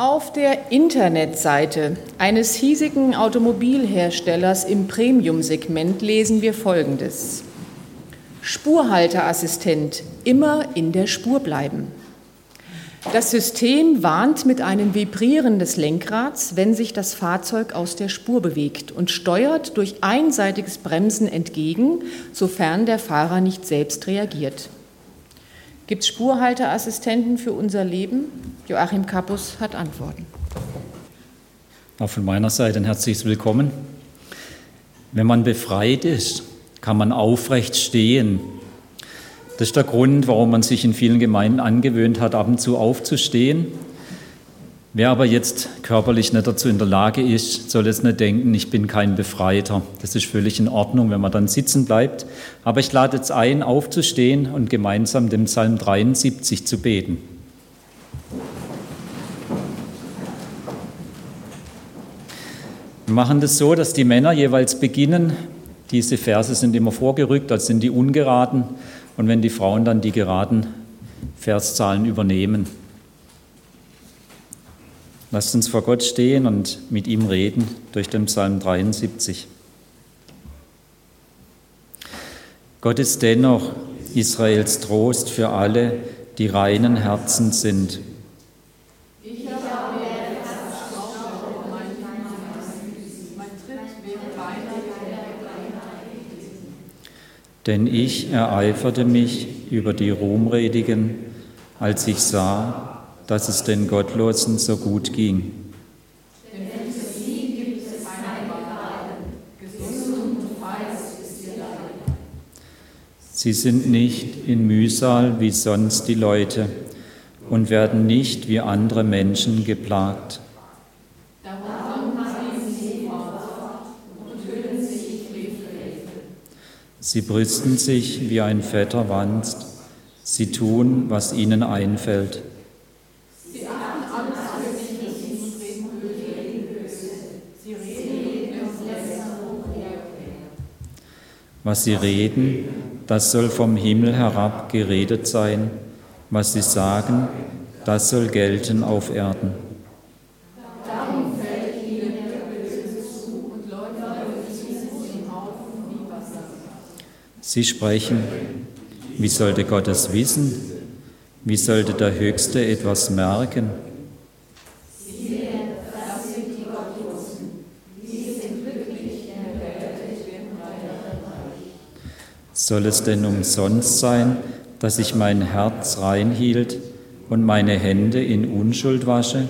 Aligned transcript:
Auf 0.00 0.32
der 0.32 0.72
Internetseite 0.72 1.98
eines 2.16 2.54
hiesigen 2.54 3.14
Automobilherstellers 3.14 4.64
im 4.64 4.88
Premium-Segment 4.88 6.00
lesen 6.00 6.40
wir 6.40 6.54
Folgendes. 6.54 7.44
Spurhalteassistent, 8.40 10.02
immer 10.24 10.68
in 10.74 10.92
der 10.92 11.06
Spur 11.06 11.40
bleiben. 11.40 11.88
Das 13.12 13.30
System 13.30 14.02
warnt 14.02 14.46
mit 14.46 14.62
einem 14.62 14.94
Vibrieren 14.94 15.58
des 15.58 15.76
Lenkrads, 15.76 16.56
wenn 16.56 16.72
sich 16.72 16.94
das 16.94 17.12
Fahrzeug 17.12 17.74
aus 17.74 17.94
der 17.94 18.08
Spur 18.08 18.40
bewegt 18.40 18.92
und 18.92 19.10
steuert 19.10 19.76
durch 19.76 19.96
einseitiges 20.00 20.78
Bremsen 20.78 21.28
entgegen, 21.28 21.98
sofern 22.32 22.86
der 22.86 22.98
Fahrer 22.98 23.42
nicht 23.42 23.66
selbst 23.66 24.06
reagiert. 24.06 24.70
Gibt 25.90 26.04
es 26.04 26.08
Spurhalteassistenten 26.08 27.36
für 27.36 27.50
unser 27.50 27.82
Leben? 27.82 28.26
Joachim 28.68 29.06
Kappus 29.06 29.56
hat 29.58 29.74
Antworten. 29.74 30.24
Auch 31.98 32.08
von 32.08 32.24
meiner 32.24 32.48
Seite 32.48 32.78
ein 32.78 32.84
herzliches 32.84 33.24
Willkommen. 33.24 33.72
Wenn 35.10 35.26
man 35.26 35.42
befreit 35.42 36.04
ist, 36.04 36.44
kann 36.80 36.96
man 36.96 37.10
aufrecht 37.10 37.74
stehen 37.74 38.38
das 39.60 39.68
ist 39.68 39.76
der 39.76 39.84
Grund, 39.84 40.26
warum 40.26 40.50
man 40.50 40.62
sich 40.62 40.86
in 40.86 40.94
vielen 40.94 41.18
Gemeinden 41.18 41.60
angewöhnt 41.60 42.18
hat, 42.18 42.34
ab 42.34 42.48
und 42.48 42.62
zu 42.62 42.78
aufzustehen. 42.78 43.66
Wer 44.92 45.10
aber 45.10 45.24
jetzt 45.24 45.84
körperlich 45.84 46.32
nicht 46.32 46.48
dazu 46.48 46.68
in 46.68 46.78
der 46.78 46.86
Lage 46.86 47.22
ist, 47.22 47.70
soll 47.70 47.86
jetzt 47.86 48.02
nicht 48.02 48.18
denken, 48.18 48.52
ich 48.52 48.70
bin 48.70 48.88
kein 48.88 49.14
Befreiter. 49.14 49.82
Das 50.02 50.16
ist 50.16 50.26
völlig 50.26 50.58
in 50.58 50.66
Ordnung, 50.66 51.10
wenn 51.10 51.20
man 51.20 51.30
dann 51.30 51.46
sitzen 51.46 51.84
bleibt. 51.84 52.26
Aber 52.64 52.80
ich 52.80 52.92
lade 52.92 53.16
jetzt 53.16 53.30
ein, 53.30 53.62
aufzustehen 53.62 54.50
und 54.50 54.68
gemeinsam 54.68 55.28
den 55.28 55.44
Psalm 55.44 55.78
73 55.78 56.66
zu 56.66 56.78
beten. 56.78 57.18
Wir 63.06 63.14
machen 63.14 63.40
das 63.40 63.58
so, 63.58 63.76
dass 63.76 63.92
die 63.92 64.04
Männer 64.04 64.32
jeweils 64.32 64.80
beginnen. 64.80 65.34
Diese 65.92 66.18
Verse 66.18 66.52
sind 66.56 66.74
immer 66.74 66.90
vorgerückt, 66.90 67.52
das 67.52 67.66
sind 67.66 67.80
die 67.84 67.90
ungeraden 67.90 68.64
und 69.16 69.28
wenn 69.28 69.40
die 69.40 69.50
Frauen 69.50 69.84
dann 69.84 70.00
die 70.00 70.10
geraden 70.10 70.66
Verszahlen 71.36 72.06
übernehmen. 72.06 72.79
Lasst 75.32 75.54
uns 75.54 75.68
vor 75.68 75.82
Gott 75.82 76.02
stehen 76.02 76.46
und 76.46 76.90
mit 76.90 77.06
ihm 77.06 77.26
reden 77.26 77.68
durch 77.92 78.08
den 78.08 78.26
Psalm 78.26 78.58
73. 78.58 79.46
Gott 82.80 82.98
ist 82.98 83.22
dennoch 83.22 83.72
Israels 84.14 84.80
Trost 84.80 85.30
für 85.30 85.50
alle, 85.50 85.98
die 86.38 86.48
reinen 86.48 86.96
Herzen 86.96 87.52
sind. 87.52 88.00
Denn 97.66 97.86
ich 97.86 98.32
ereiferte 98.32 99.04
mich 99.04 99.70
über 99.70 99.92
die 99.92 100.10
Ruhmredigen, 100.10 101.16
als 101.78 102.08
ich 102.08 102.18
sah, 102.18 102.89
dass 103.30 103.48
es 103.48 103.62
den 103.62 103.86
Gottlosen 103.86 104.58
so 104.58 104.76
gut 104.76 105.12
ging. 105.12 105.52
Sie 113.30 113.52
sind 113.52 113.88
nicht 113.88 114.48
in 114.48 114.66
Mühsal 114.66 115.38
wie 115.38 115.52
sonst 115.52 116.08
die 116.08 116.16
Leute 116.16 116.68
und 117.48 117.70
werden 117.70 118.04
nicht 118.08 118.48
wie 118.48 118.58
andere 118.58 119.04
Menschen 119.04 119.64
geplagt. 119.64 120.40
Sie 126.98 127.22
brüsten 127.22 127.78
sich 127.78 128.28
wie 128.28 128.40
ein 128.40 128.60
Vetter 128.60 129.08
wanzt. 129.08 129.66
Sie 130.24 130.50
tun, 130.50 131.04
was 131.08 131.32
ihnen 131.32 131.62
einfällt. 131.62 132.42
Was 141.70 141.84
sie 141.84 141.94
reden, 141.94 142.64
das 143.06 143.30
soll 143.30 143.48
vom 143.48 143.76
Himmel 143.76 144.12
herab 144.12 144.72
geredet 144.72 145.28
sein. 145.28 145.70
Was 146.28 146.52
sie 146.52 146.62
sagen, 146.62 147.28
das 147.84 148.10
soll 148.10 148.26
gelten 148.26 148.82
auf 148.82 149.14
Erden. 149.14 149.52
Sie 157.40 157.62
sprechen, 157.62 158.24
wie 159.16 159.28
sollte 159.28 159.62
Gott 159.62 159.86
es 159.86 160.12
wissen? 160.12 160.52
Wie 161.44 161.56
sollte 161.56 161.94
der 161.94 162.18
Höchste 162.18 162.66
etwas 162.66 163.10
merken? 163.10 163.70
Soll 172.70 172.86
es 172.86 173.02
denn 173.02 173.24
umsonst 173.24 173.98
sein, 173.98 174.36
dass 174.78 175.00
ich 175.00 175.16
mein 175.16 175.42
Herz 175.42 175.98
reinhielt 175.98 176.76
und 177.28 177.44
meine 177.44 177.76
Hände 177.76 178.22
in 178.22 178.44
Unschuld 178.48 179.08
wasche? 179.08 179.48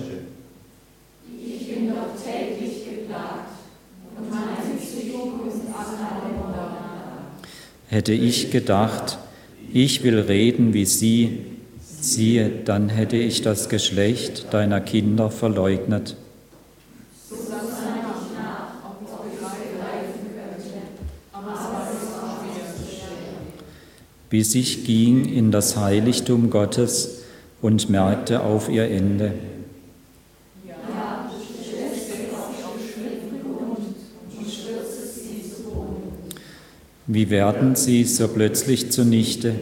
Hätte 7.89 8.13
ich 8.13 8.49
gedacht, 8.49 9.19
ich 9.71 10.03
will 10.03 10.17
reden 10.21 10.73
wie 10.73 10.85
sie, 10.85 11.41
siehe, 11.79 12.51
dann 12.65 12.89
hätte 12.89 13.17
ich 13.17 13.43
das 13.43 13.69
Geschlecht 13.69 14.51
deiner 14.51 14.81
Kinder 14.81 15.29
verleugnet. 15.29 16.15
Bis 24.31 24.55
ich 24.55 24.85
ging 24.85 25.25
in 25.25 25.51
das 25.51 25.75
Heiligtum 25.75 26.49
Gottes 26.49 27.23
und 27.61 27.89
merkte 27.89 28.39
auf 28.39 28.69
ihr 28.69 28.89
Ende. 28.89 29.33
Wie 37.07 37.29
werden 37.29 37.75
sie 37.75 38.05
so 38.05 38.29
plötzlich 38.29 38.89
zunichte? 38.89 39.53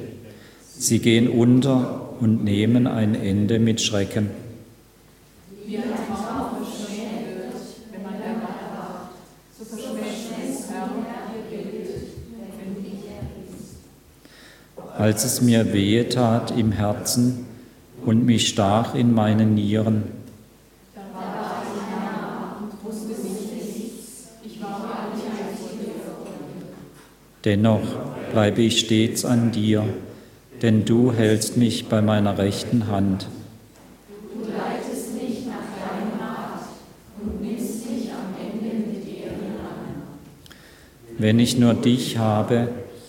Sie 0.78 1.00
gehen 1.00 1.30
unter 1.30 2.14
und 2.20 2.44
nehmen 2.44 2.86
ein 2.86 3.16
Ende 3.16 3.58
mit 3.58 3.82
Schrecken. 3.82 4.30
Als 15.00 15.24
es 15.24 15.42
mir 15.42 15.72
wehe 15.72 16.10
tat 16.10 16.52
im 16.52 16.74
Herzen 16.74 17.46
und 18.06 18.26
mich 18.26 18.50
stach 18.50 18.96
in 18.96 19.14
meinen 19.14 19.56
Nieren, 19.56 20.04
Dennoch 27.46 27.80
bleibe 28.34 28.62
ich 28.62 28.82
stets 28.82 29.24
an 29.24 29.54
dir, 29.54 29.86
denn 30.62 30.84
du 30.84 31.14
hältst 31.14 31.56
mich 31.56 31.88
bei 31.88 32.02
meiner 32.02 32.38
rechten 32.38 32.88
Hand. 32.88 33.30
Du 34.34 34.42
leitest 34.52 35.14
mich 35.14 35.46
nach 35.46 35.64
deinem 35.80 36.20
Rat 36.20 36.64
und 37.24 37.42
nimmst 37.42 37.90
mich 37.90 38.12
am 38.12 38.36
Ende 38.38 38.76
mit 38.76 39.08
Ehren 39.08 39.56
an. 39.64 40.04
Wenn 41.18 41.40
ich 41.40 41.58
nur 41.58 41.74
dich 41.74 42.18
habe, 42.18 42.68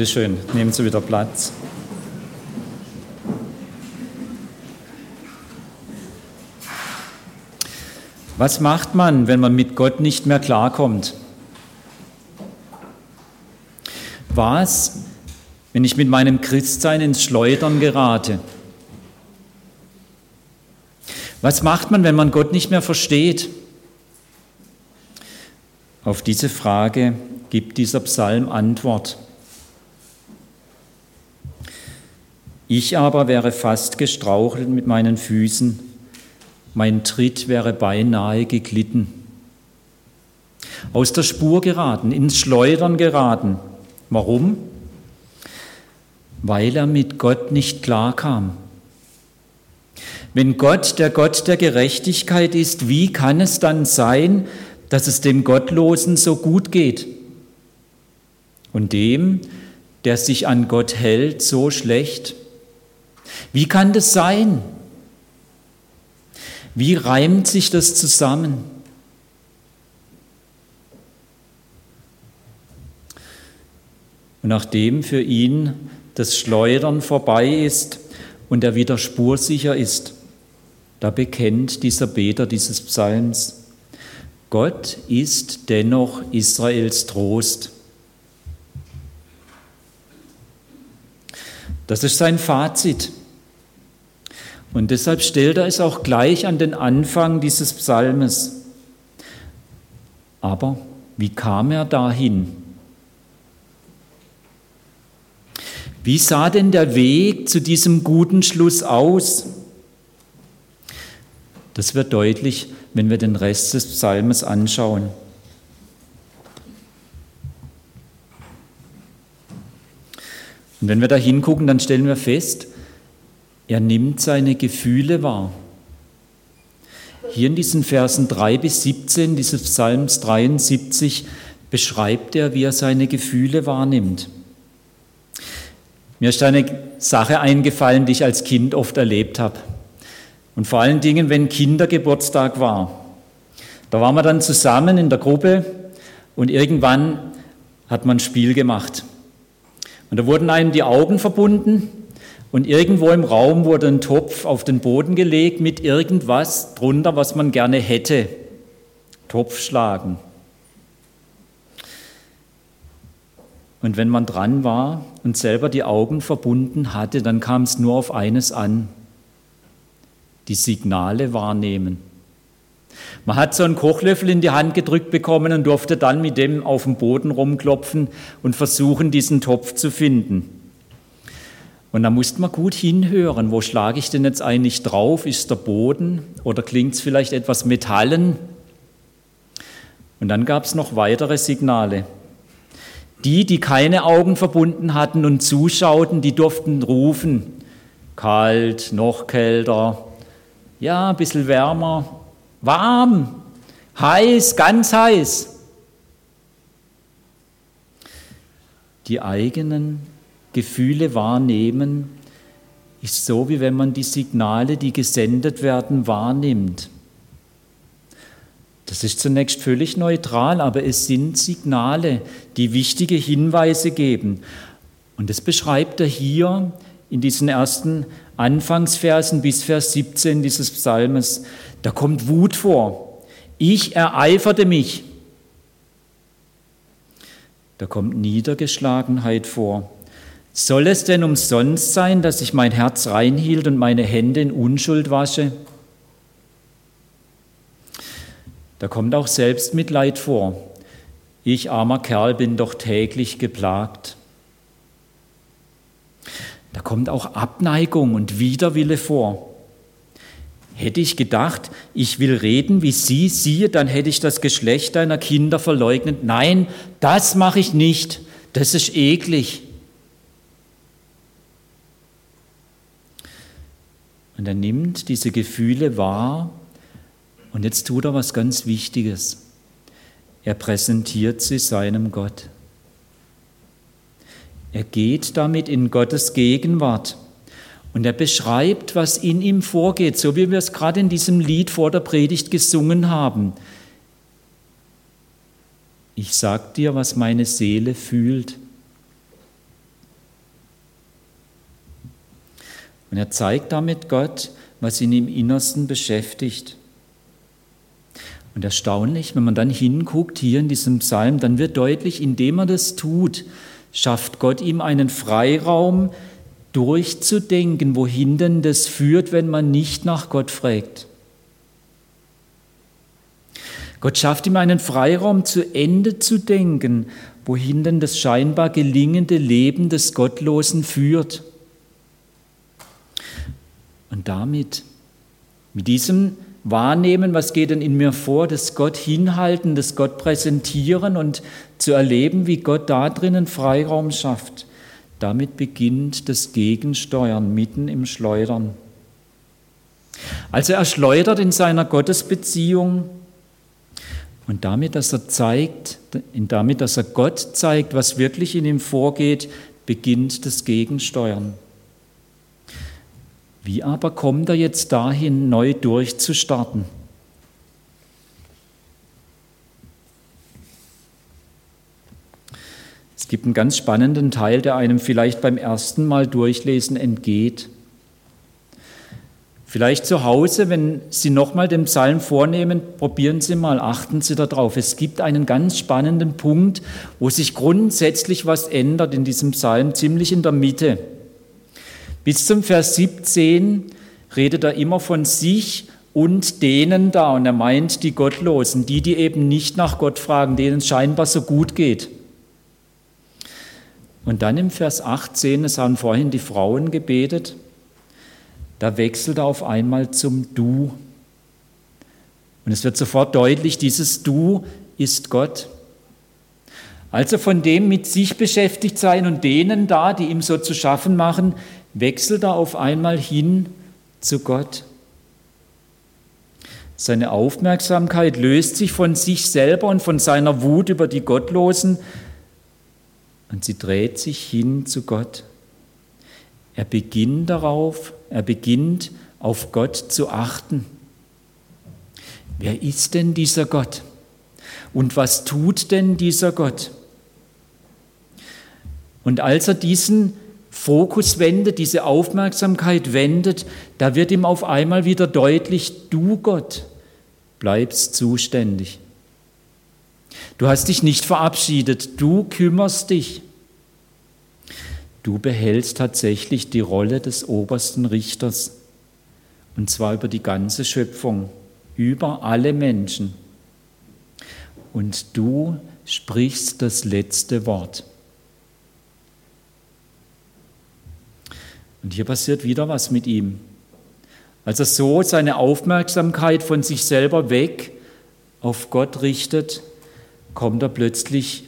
Bitte 0.00 0.12
schön, 0.12 0.38
nehmen 0.54 0.72
Sie 0.72 0.82
wieder 0.82 1.02
Platz. 1.02 1.52
Was 8.38 8.60
macht 8.60 8.94
man, 8.94 9.26
wenn 9.26 9.40
man 9.40 9.54
mit 9.54 9.76
Gott 9.76 10.00
nicht 10.00 10.24
mehr 10.24 10.38
klarkommt? 10.38 11.12
Was, 14.30 15.00
wenn 15.74 15.84
ich 15.84 15.98
mit 15.98 16.08
meinem 16.08 16.40
Christsein 16.40 17.02
ins 17.02 17.22
Schleudern 17.22 17.78
gerate? 17.78 18.40
Was 21.42 21.62
macht 21.62 21.90
man, 21.90 22.04
wenn 22.04 22.14
man 22.14 22.30
Gott 22.30 22.54
nicht 22.54 22.70
mehr 22.70 22.80
versteht? 22.80 23.50
Auf 26.06 26.22
diese 26.22 26.48
Frage 26.48 27.12
gibt 27.50 27.76
dieser 27.76 28.00
Psalm 28.00 28.48
Antwort. 28.48 29.18
Ich 32.72 32.96
aber 32.96 33.26
wäre 33.26 33.50
fast 33.50 33.98
gestrauchelt 33.98 34.68
mit 34.68 34.86
meinen 34.86 35.16
Füßen, 35.16 35.80
mein 36.72 37.02
Tritt 37.02 37.48
wäre 37.48 37.72
beinahe 37.72 38.46
geglitten. 38.46 39.08
Aus 40.92 41.12
der 41.12 41.24
Spur 41.24 41.62
geraten, 41.62 42.12
ins 42.12 42.38
Schleudern 42.38 42.96
geraten. 42.96 43.56
Warum? 44.08 44.56
Weil 46.44 46.76
er 46.76 46.86
mit 46.86 47.18
Gott 47.18 47.50
nicht 47.50 47.82
klarkam. 47.82 48.52
Wenn 50.32 50.56
Gott 50.56 51.00
der 51.00 51.10
Gott 51.10 51.48
der 51.48 51.56
Gerechtigkeit 51.56 52.54
ist, 52.54 52.86
wie 52.86 53.12
kann 53.12 53.40
es 53.40 53.58
dann 53.58 53.84
sein, 53.84 54.46
dass 54.90 55.08
es 55.08 55.20
dem 55.20 55.42
Gottlosen 55.42 56.16
so 56.16 56.36
gut 56.36 56.70
geht 56.70 57.08
und 58.72 58.92
dem, 58.92 59.40
der 60.04 60.16
sich 60.16 60.46
an 60.46 60.68
Gott 60.68 60.94
hält, 60.94 61.42
so 61.42 61.72
schlecht? 61.72 62.36
Wie 63.52 63.66
kann 63.66 63.92
das 63.92 64.12
sein? 64.12 64.62
Wie 66.74 66.94
reimt 66.94 67.46
sich 67.46 67.70
das 67.70 67.94
zusammen? 67.94 68.64
Und 74.42 74.48
nachdem 74.48 75.02
für 75.02 75.20
ihn 75.20 75.74
das 76.14 76.36
Schleudern 76.36 77.02
vorbei 77.02 77.48
ist 77.48 77.98
und 78.48 78.64
er 78.64 78.74
wieder 78.74 78.98
spursicher 78.98 79.76
ist, 79.76 80.14
da 81.00 81.10
bekennt 81.10 81.82
dieser 81.82 82.06
Beter 82.06 82.46
dieses 82.46 82.80
Psalms, 82.80 83.64
Gott 84.50 84.98
ist 85.08 85.68
dennoch 85.68 86.22
Israels 86.32 87.06
Trost. 87.06 87.70
Das 91.86 92.04
ist 92.04 92.18
sein 92.18 92.38
Fazit. 92.38 93.12
Und 94.72 94.90
deshalb 94.90 95.22
stellt 95.22 95.56
er 95.56 95.66
es 95.66 95.80
auch 95.80 96.02
gleich 96.02 96.46
an 96.46 96.58
den 96.58 96.74
Anfang 96.74 97.40
dieses 97.40 97.72
Psalmes. 97.72 98.62
Aber 100.40 100.78
wie 101.16 101.30
kam 101.30 101.70
er 101.72 101.84
dahin? 101.84 102.56
Wie 106.02 106.18
sah 106.18 106.48
denn 106.48 106.70
der 106.70 106.94
Weg 106.94 107.48
zu 107.48 107.60
diesem 107.60 108.04
guten 108.04 108.42
Schluss 108.42 108.82
aus? 108.82 109.46
Das 111.74 111.94
wird 111.94 112.12
deutlich, 112.12 112.68
wenn 112.94 113.10
wir 113.10 113.18
den 113.18 113.36
Rest 113.36 113.74
des 113.74 113.86
Psalmes 113.86 114.42
anschauen. 114.42 115.10
Und 120.80 120.88
wenn 120.88 121.00
wir 121.00 121.08
da 121.08 121.16
hingucken, 121.16 121.66
dann 121.66 121.80
stellen 121.80 122.06
wir 122.06 122.16
fest, 122.16 122.68
er 123.70 123.78
nimmt 123.78 124.20
seine 124.20 124.56
Gefühle 124.56 125.22
wahr. 125.22 125.52
Hier 127.30 127.46
in 127.46 127.54
diesen 127.54 127.84
Versen 127.84 128.26
3 128.26 128.58
bis 128.58 128.82
17 128.82 129.36
dieses 129.36 129.62
Psalms 129.62 130.18
73 130.18 131.24
beschreibt 131.70 132.34
er, 132.34 132.52
wie 132.52 132.64
er 132.64 132.72
seine 132.72 133.06
Gefühle 133.06 133.66
wahrnimmt. 133.66 134.28
Mir 136.18 136.30
ist 136.30 136.42
eine 136.42 136.64
Sache 136.98 137.38
eingefallen, 137.38 138.06
die 138.06 138.12
ich 138.12 138.24
als 138.24 138.42
Kind 138.42 138.74
oft 138.74 138.96
erlebt 138.96 139.38
habe. 139.38 139.60
Und 140.56 140.66
vor 140.66 140.80
allen 140.80 141.00
Dingen, 141.00 141.28
wenn 141.28 141.48
Kindergeburtstag 141.48 142.58
war. 142.58 143.04
Da 143.90 144.00
waren 144.00 144.16
wir 144.16 144.22
dann 144.22 144.40
zusammen 144.40 144.98
in 144.98 145.10
der 145.10 145.20
Gruppe 145.20 145.64
und 146.34 146.50
irgendwann 146.50 147.20
hat 147.88 148.04
man 148.04 148.16
ein 148.16 148.20
Spiel 148.20 148.52
gemacht. 148.52 149.04
Und 150.10 150.16
da 150.16 150.26
wurden 150.26 150.50
einem 150.50 150.72
die 150.72 150.82
Augen 150.82 151.20
verbunden 151.20 151.99
und 152.52 152.66
irgendwo 152.66 153.10
im 153.10 153.24
Raum 153.24 153.64
wurde 153.64 153.88
ein 153.88 154.00
Topf 154.00 154.44
auf 154.44 154.64
den 154.64 154.80
Boden 154.80 155.14
gelegt 155.14 155.60
mit 155.60 155.80
irgendwas 155.80 156.74
drunter, 156.74 157.14
was 157.14 157.34
man 157.34 157.52
gerne 157.52 157.78
hätte. 157.78 158.28
Topf 159.28 159.60
schlagen. 159.60 160.18
Und 163.82 163.96
wenn 163.96 164.08
man 164.08 164.26
dran 164.26 164.64
war 164.64 165.04
und 165.22 165.36
selber 165.36 165.68
die 165.68 165.84
Augen 165.84 166.20
verbunden 166.20 166.92
hatte, 166.92 167.22
dann 167.22 167.40
kam 167.40 167.62
es 167.62 167.78
nur 167.78 167.94
auf 167.94 168.12
eines 168.12 168.52
an 168.52 168.88
die 170.48 170.54
Signale 170.54 171.32
wahrnehmen. 171.32 171.98
Man 173.24 173.36
hat 173.36 173.54
so 173.54 173.62
einen 173.62 173.76
Kochlöffel 173.76 174.28
in 174.28 174.40
die 174.40 174.50
Hand 174.50 174.74
gedrückt 174.74 175.10
bekommen 175.12 175.52
und 175.52 175.64
durfte 175.64 175.96
dann 175.96 176.20
mit 176.20 176.36
dem 176.36 176.66
auf 176.66 176.82
dem 176.82 176.96
Boden 176.96 177.30
rumklopfen 177.30 178.08
und 178.42 178.56
versuchen, 178.56 179.12
diesen 179.12 179.40
Topf 179.40 179.74
zu 179.74 179.90
finden. 179.90 180.59
Und 181.92 182.04
da 182.04 182.10
musste 182.10 182.40
man 182.40 182.52
gut 182.52 182.74
hinhören, 182.74 183.50
wo 183.50 183.60
schlage 183.60 183.98
ich 183.98 184.10
denn 184.10 184.24
jetzt 184.24 184.42
eigentlich 184.42 184.82
drauf? 184.82 185.26
Ist 185.26 185.50
der 185.50 185.56
Boden 185.56 186.22
oder 186.44 186.62
klingt 186.62 186.94
es 186.94 187.00
vielleicht 187.00 187.32
etwas 187.32 187.64
Metallen? 187.64 188.36
Und 190.20 190.28
dann 190.28 190.44
gab 190.44 190.64
es 190.64 190.74
noch 190.74 190.94
weitere 190.94 191.36
Signale. 191.36 192.04
Die, 193.24 193.44
die 193.44 193.58
keine 193.58 194.04
Augen 194.04 194.36
verbunden 194.36 194.94
hatten 194.94 195.24
und 195.24 195.40
zuschauten, 195.40 196.20
die 196.20 196.34
durften 196.34 196.82
rufen, 196.82 197.60
kalt, 198.16 198.92
noch 198.92 199.26
kälter, 199.26 200.06
ja, 200.78 201.10
ein 201.10 201.16
bisschen 201.16 201.46
wärmer, 201.46 202.20
warm, 202.62 203.42
heiß, 203.98 204.56
ganz 204.56 204.92
heiß. 204.92 205.58
Die 209.06 209.20
eigenen 209.20 210.00
Gefühle 210.52 211.14
wahrnehmen 211.14 212.10
ist 213.02 213.24
so, 213.24 213.48
wie 213.48 213.60
wenn 213.60 213.74
man 213.74 213.92
die 213.92 214.02
Signale, 214.02 214.76
die 214.76 214.92
gesendet 214.92 215.62
werden, 215.62 216.06
wahrnimmt. 216.06 216.90
Das 218.86 219.04
ist 219.04 219.20
zunächst 219.20 219.62
völlig 219.62 219.96
neutral, 219.96 220.60
aber 220.60 220.84
es 220.84 221.06
sind 221.06 221.38
Signale, 221.38 222.22
die 222.56 222.72
wichtige 222.72 223.14
Hinweise 223.14 223.92
geben. 223.92 224.40
Und 225.16 225.30
das 225.30 225.40
beschreibt 225.40 226.00
er 226.00 226.06
hier 226.06 226.72
in 227.08 227.20
diesen 227.20 227.48
ersten 227.48 228.06
Anfangsversen 228.36 229.42
bis 229.42 229.62
Vers 229.62 229.92
17 229.92 230.42
dieses 230.42 230.70
Psalmes, 230.70 231.44
da 231.82 231.90
kommt 231.90 232.28
Wut 232.28 232.56
vor. 232.56 233.22
Ich 233.58 233.96
ereiferte 233.96 234.64
mich. 234.64 235.04
Da 237.78 237.86
kommt 237.86 238.16
Niedergeschlagenheit 238.16 239.46
vor. 239.46 239.90
Soll 240.52 240.86
es 240.88 241.04
denn 241.04 241.22
umsonst 241.22 241.94
sein, 241.94 242.22
dass 242.22 242.40
ich 242.40 242.52
mein 242.52 242.72
Herz 242.72 243.06
reinhielt 243.06 243.66
und 243.66 243.76
meine 243.76 244.02
Hände 244.02 244.40
in 244.40 244.50
Unschuld 244.50 245.10
wasche? 245.10 245.52
Da 248.78 248.88
kommt 248.88 249.14
auch 249.14 249.26
Selbstmitleid 249.26 250.18
vor. 250.18 250.56
Ich 251.44 251.70
armer 251.70 252.00
Kerl 252.00 252.34
bin 252.34 252.56
doch 252.56 252.74
täglich 252.74 253.38
geplagt. 253.38 254.16
Da 256.72 256.80
kommt 256.80 257.08
auch 257.08 257.34
Abneigung 257.34 258.14
und 258.14 258.38
Widerwille 258.38 258.96
vor. 258.96 259.50
Hätte 260.74 261.00
ich 261.00 261.16
gedacht, 261.16 261.70
ich 261.94 262.18
will 262.20 262.34
reden 262.34 262.80
wie 262.80 262.92
sie, 262.92 263.28
siehe, 263.28 263.68
dann 263.68 263.86
hätte 263.86 264.08
ich 264.08 264.20
das 264.20 264.40
Geschlecht 264.40 264.96
deiner 264.96 265.18
Kinder 265.18 265.58
verleugnet. 265.58 266.24
Nein, 266.24 266.66
das 267.00 267.34
mache 267.34 267.60
ich 267.60 267.74
nicht. 267.74 268.20
Das 268.52 268.74
ist 268.74 268.96
eklig. 268.96 269.62
Und 274.40 274.48
er 274.48 274.54
nimmt 274.54 275.10
diese 275.10 275.32
Gefühle 275.32 275.98
wahr 275.98 276.48
und 277.52 277.62
jetzt 277.62 277.86
tut 277.86 278.06
er 278.06 278.14
was 278.14 278.32
ganz 278.32 278.64
Wichtiges. 278.64 279.42
Er 280.44 280.54
präsentiert 280.54 281.42
sie 281.42 281.58
seinem 281.58 282.10
Gott. 282.10 282.48
Er 284.72 284.84
geht 284.84 285.36
damit 285.36 285.68
in 285.68 285.90
Gottes 285.90 286.32
Gegenwart 286.32 287.18
und 287.92 288.06
er 288.06 288.14
beschreibt, 288.14 288.96
was 288.96 289.18
in 289.18 289.42
ihm 289.42 289.60
vorgeht, 289.60 290.16
so 290.16 290.36
wie 290.36 290.50
wir 290.50 290.56
es 290.56 290.72
gerade 290.72 291.00
in 291.00 291.10
diesem 291.10 291.40
Lied 291.40 291.68
vor 291.68 291.90
der 291.90 292.00
Predigt 292.00 292.50
gesungen 292.50 293.10
haben. 293.10 293.52
Ich 296.14 296.34
sag 296.34 296.72
dir, 296.72 296.94
was 296.94 297.14
meine 297.14 297.44
Seele 297.44 297.94
fühlt. 297.94 298.56
Und 303.10 303.18
er 303.18 303.30
zeigt 303.30 303.72
damit 303.72 304.08
Gott, 304.08 304.50
was 304.80 305.00
ihn 305.00 305.12
im 305.12 305.28
Innersten 305.28 305.86
beschäftigt. 305.86 306.76
Und 308.54 308.64
erstaunlich, 308.64 309.36
wenn 309.36 309.44
man 309.44 309.54
dann 309.54 309.70
hinguckt 309.70 310.38
hier 310.38 310.60
in 310.60 310.68
diesem 310.68 310.98
Psalm, 310.98 311.38
dann 311.38 311.58
wird 311.58 311.76
deutlich, 311.76 312.22
indem 312.22 312.58
er 312.58 312.66
das 312.66 312.96
tut, 312.96 313.44
schafft 313.92 314.38
Gott 314.38 314.60
ihm 314.60 314.80
einen 314.80 315.08
Freiraum, 315.08 316.10
durchzudenken, 316.72 317.96
wohin 317.96 318.38
denn 318.38 318.62
das 318.62 318.86
führt, 318.86 319.32
wenn 319.32 319.48
man 319.48 319.70
nicht 319.70 320.04
nach 320.04 320.30
Gott 320.30 320.50
fragt. 320.50 321.06
Gott 324.00 324.16
schafft 324.16 324.46
ihm 324.46 324.56
einen 324.56 324.78
Freiraum, 324.78 325.44
zu 325.44 325.74
Ende 325.74 326.18
zu 326.20 326.38
denken, 326.38 327.06
wohin 327.44 327.84
denn 327.84 328.00
das 328.00 328.18
scheinbar 328.18 328.70
gelingende 328.70 329.36
Leben 329.36 329.88
des 329.88 330.14
Gottlosen 330.14 330.84
führt. 330.84 331.42
Und 334.10 334.28
damit, 334.28 334.82
mit 335.72 335.86
diesem 335.86 336.36
Wahrnehmen, 336.64 337.32
was 337.32 337.52
geht 337.52 337.70
denn 337.70 337.80
in 337.80 337.96
mir 337.96 338.12
vor, 338.12 338.46
das 338.46 338.74
Gott 338.74 338.96
hinhalten, 338.96 339.74
das 339.74 339.96
Gott 339.96 340.18
präsentieren 340.18 341.16
und 341.16 341.42
zu 341.78 341.92
erleben, 341.92 342.46
wie 342.46 342.58
Gott 342.58 342.90
da 342.90 343.08
drinnen 343.08 343.46
Freiraum 343.46 344.10
schafft. 344.10 344.66
Damit 345.20 345.56
beginnt 345.56 346.28
das 346.28 346.52
Gegensteuern 346.52 347.54
mitten 347.54 347.88
im 347.88 348.04
Schleudern. 348.04 348.74
Also 350.52 350.74
er 350.74 350.84
schleudert 350.84 351.38
in 351.38 351.52
seiner 351.52 351.84
Gottesbeziehung 351.84 353.08
und 354.46 354.64
damit, 354.64 354.94
dass 354.94 355.12
er 355.12 355.28
zeigt, 355.28 355.98
damit, 356.34 356.80
dass 356.80 356.96
er 356.96 357.04
Gott 357.04 357.38
zeigt, 357.38 357.94
was 357.94 358.18
wirklich 358.18 358.56
in 358.56 358.64
ihm 358.64 358.80
vorgeht, 358.80 359.48
beginnt 359.86 360.44
das 360.44 360.64
Gegensteuern. 360.64 361.54
Wie 363.62 363.82
aber 363.82 364.10
kommt 364.12 364.48
er 364.48 364.54
jetzt 364.54 364.92
dahin, 364.92 365.48
neu 365.48 365.74
durchzustarten? 365.74 366.84
Es 373.16 373.28
gibt 373.28 373.44
einen 373.44 373.54
ganz 373.54 373.76
spannenden 373.76 374.30
Teil, 374.30 374.62
der 374.62 374.76
einem 374.76 374.98
vielleicht 374.98 375.40
beim 375.40 375.56
ersten 375.56 376.06
Mal 376.06 376.26
durchlesen 376.26 376.96
entgeht. 376.96 377.68
Vielleicht 379.66 380.04
zu 380.04 380.24
Hause, 380.24 380.68
wenn 380.68 381.00
Sie 381.10 381.30
nochmal 381.30 381.68
den 381.68 381.84
Psalm 381.84 382.18
vornehmen, 382.18 382.80
probieren 382.98 383.40
Sie 383.40 383.54
mal, 383.54 383.78
achten 383.78 384.20
Sie 384.20 384.34
darauf. 384.34 384.76
Es 384.76 384.96
gibt 384.96 385.20
einen 385.20 385.46
ganz 385.46 385.78
spannenden 385.78 386.32
Punkt, 386.32 386.82
wo 387.20 387.30
sich 387.30 387.54
grundsätzlich 387.54 388.46
was 388.46 388.66
ändert 388.66 389.14
in 389.14 389.22
diesem 389.22 389.52
Psalm, 389.52 389.94
ziemlich 389.94 390.32
in 390.32 390.42
der 390.42 390.50
Mitte. 390.50 390.98
Bis 392.24 392.46
zum 392.46 392.62
Vers 392.62 392.96
17 392.96 393.86
redet 394.36 394.64
er 394.64 394.74
immer 394.74 395.00
von 395.00 395.24
sich 395.24 395.88
und 396.12 396.62
denen 396.62 397.12
da. 397.12 397.32
Und 397.32 397.46
er 397.46 397.52
meint 397.52 398.02
die 398.02 398.14
Gottlosen, 398.14 398.86
die, 398.86 399.00
die 399.00 399.16
eben 399.16 399.48
nicht 399.48 399.76
nach 399.76 399.98
Gott 399.98 400.18
fragen, 400.18 400.56
denen 400.56 400.78
es 400.78 400.86
scheinbar 400.86 401.26
so 401.26 401.42
gut 401.42 401.74
geht. 401.74 402.08
Und 404.24 404.42
dann 404.42 404.58
im 404.58 404.70
Vers 404.70 405.00
18, 405.00 405.64
es 405.64 405.78
haben 405.78 405.96
vorhin 405.96 406.30
die 406.30 406.38
Frauen 406.38 406.90
gebetet, 406.90 407.56
da 408.78 408.96
wechselt 408.96 409.38
er 409.38 409.44
auf 409.44 409.62
einmal 409.62 410.10
zum 410.10 410.54
Du. 410.54 410.92
Und 412.64 412.72
es 412.72 412.84
wird 412.84 412.96
sofort 412.96 413.34
deutlich, 413.34 413.78
dieses 413.78 414.22
Du 414.22 414.64
ist 414.98 415.30
Gott. 415.30 415.68
Also 417.10 417.38
von 417.38 417.62
dem 417.62 417.88
mit 417.88 418.06
sich 418.06 418.36
beschäftigt 418.36 418.98
sein 418.98 419.26
und 419.26 419.42
denen 419.42 419.86
da, 419.86 420.12
die 420.12 420.26
ihm 420.26 420.42
so 420.42 420.58
zu 420.58 420.74
schaffen 420.74 421.16
machen, 421.16 421.54
wechselt 421.94 422.44
er 422.44 422.54
auf 422.54 422.76
einmal 422.76 423.18
hin 423.18 423.66
zu 424.20 424.40
Gott. 424.40 424.84
Seine 426.96 427.30
Aufmerksamkeit 427.30 428.36
löst 428.36 428.76
sich 428.76 428.92
von 428.92 429.14
sich 429.14 429.50
selber 429.50 429.88
und 429.88 430.02
von 430.02 430.18
seiner 430.18 430.62
Wut 430.62 430.90
über 430.90 431.08
die 431.08 431.22
Gottlosen 431.22 431.98
und 433.50 433.64
sie 433.64 433.78
dreht 433.78 434.18
sich 434.18 434.38
hin 434.42 434.86
zu 434.86 435.02
Gott. 435.02 435.44
Er 436.74 436.84
beginnt 436.84 437.50
darauf, 437.50 438.12
er 438.28 438.42
beginnt 438.42 439.12
auf 439.38 439.72
Gott 439.72 439.96
zu 439.96 440.28
achten. 440.28 440.84
Wer 442.58 442.82
ist 442.82 443.14
denn 443.14 443.34
dieser 443.34 443.64
Gott? 443.64 444.02
Und 444.92 445.16
was 445.16 445.44
tut 445.44 445.90
denn 445.90 446.16
dieser 446.16 446.52
Gott? 446.52 446.90
Und 449.24 449.40
als 449.40 449.68
er 449.68 449.74
diesen 449.74 450.34
Fokus 450.70 451.38
wendet, 451.38 451.78
diese 451.78 452.04
Aufmerksamkeit 452.04 453.12
wendet, 453.12 453.66
da 453.98 454.14
wird 454.14 454.30
ihm 454.30 454.44
auf 454.44 454.64
einmal 454.64 455.04
wieder 455.04 455.26
deutlich, 455.26 456.08
du 456.10 456.36
Gott 456.38 456.84
bleibst 457.58 458.14
zuständig. 458.14 458.98
Du 460.58 460.66
hast 460.66 460.88
dich 460.88 461.02
nicht 461.02 461.24
verabschiedet, 461.24 462.20
du 462.20 462.44
kümmerst 462.44 463.10
dich. 463.10 463.42
Du 465.22 465.38
behältst 465.38 465.98
tatsächlich 465.98 466.70
die 466.70 466.80
Rolle 466.80 467.20
des 467.20 467.48
obersten 467.48 468.06
Richters, 468.06 468.72
und 469.76 469.90
zwar 469.90 470.14
über 470.14 470.28
die 470.28 470.42
ganze 470.42 470.84
Schöpfung, 470.84 471.50
über 471.96 472.42
alle 472.42 472.72
Menschen. 472.72 473.34
Und 474.92 475.36
du 475.36 475.76
sprichst 476.06 476.82
das 476.82 477.04
letzte 477.04 477.66
Wort. 477.66 478.04
Und 482.02 482.14
hier 482.14 482.24
passiert 482.24 482.64
wieder 482.64 482.88
was 482.88 483.10
mit 483.10 483.26
ihm. 483.26 483.60
Als 484.64 484.78
er 484.78 484.86
so 484.86 485.22
seine 485.22 485.56
Aufmerksamkeit 485.56 486.62
von 486.62 486.82
sich 486.82 487.04
selber 487.04 487.50
weg 487.50 487.92
auf 488.60 488.90
Gott 488.90 489.22
richtet, 489.22 489.82
kommt 490.54 490.82
er 490.82 490.88
plötzlich 490.88 491.64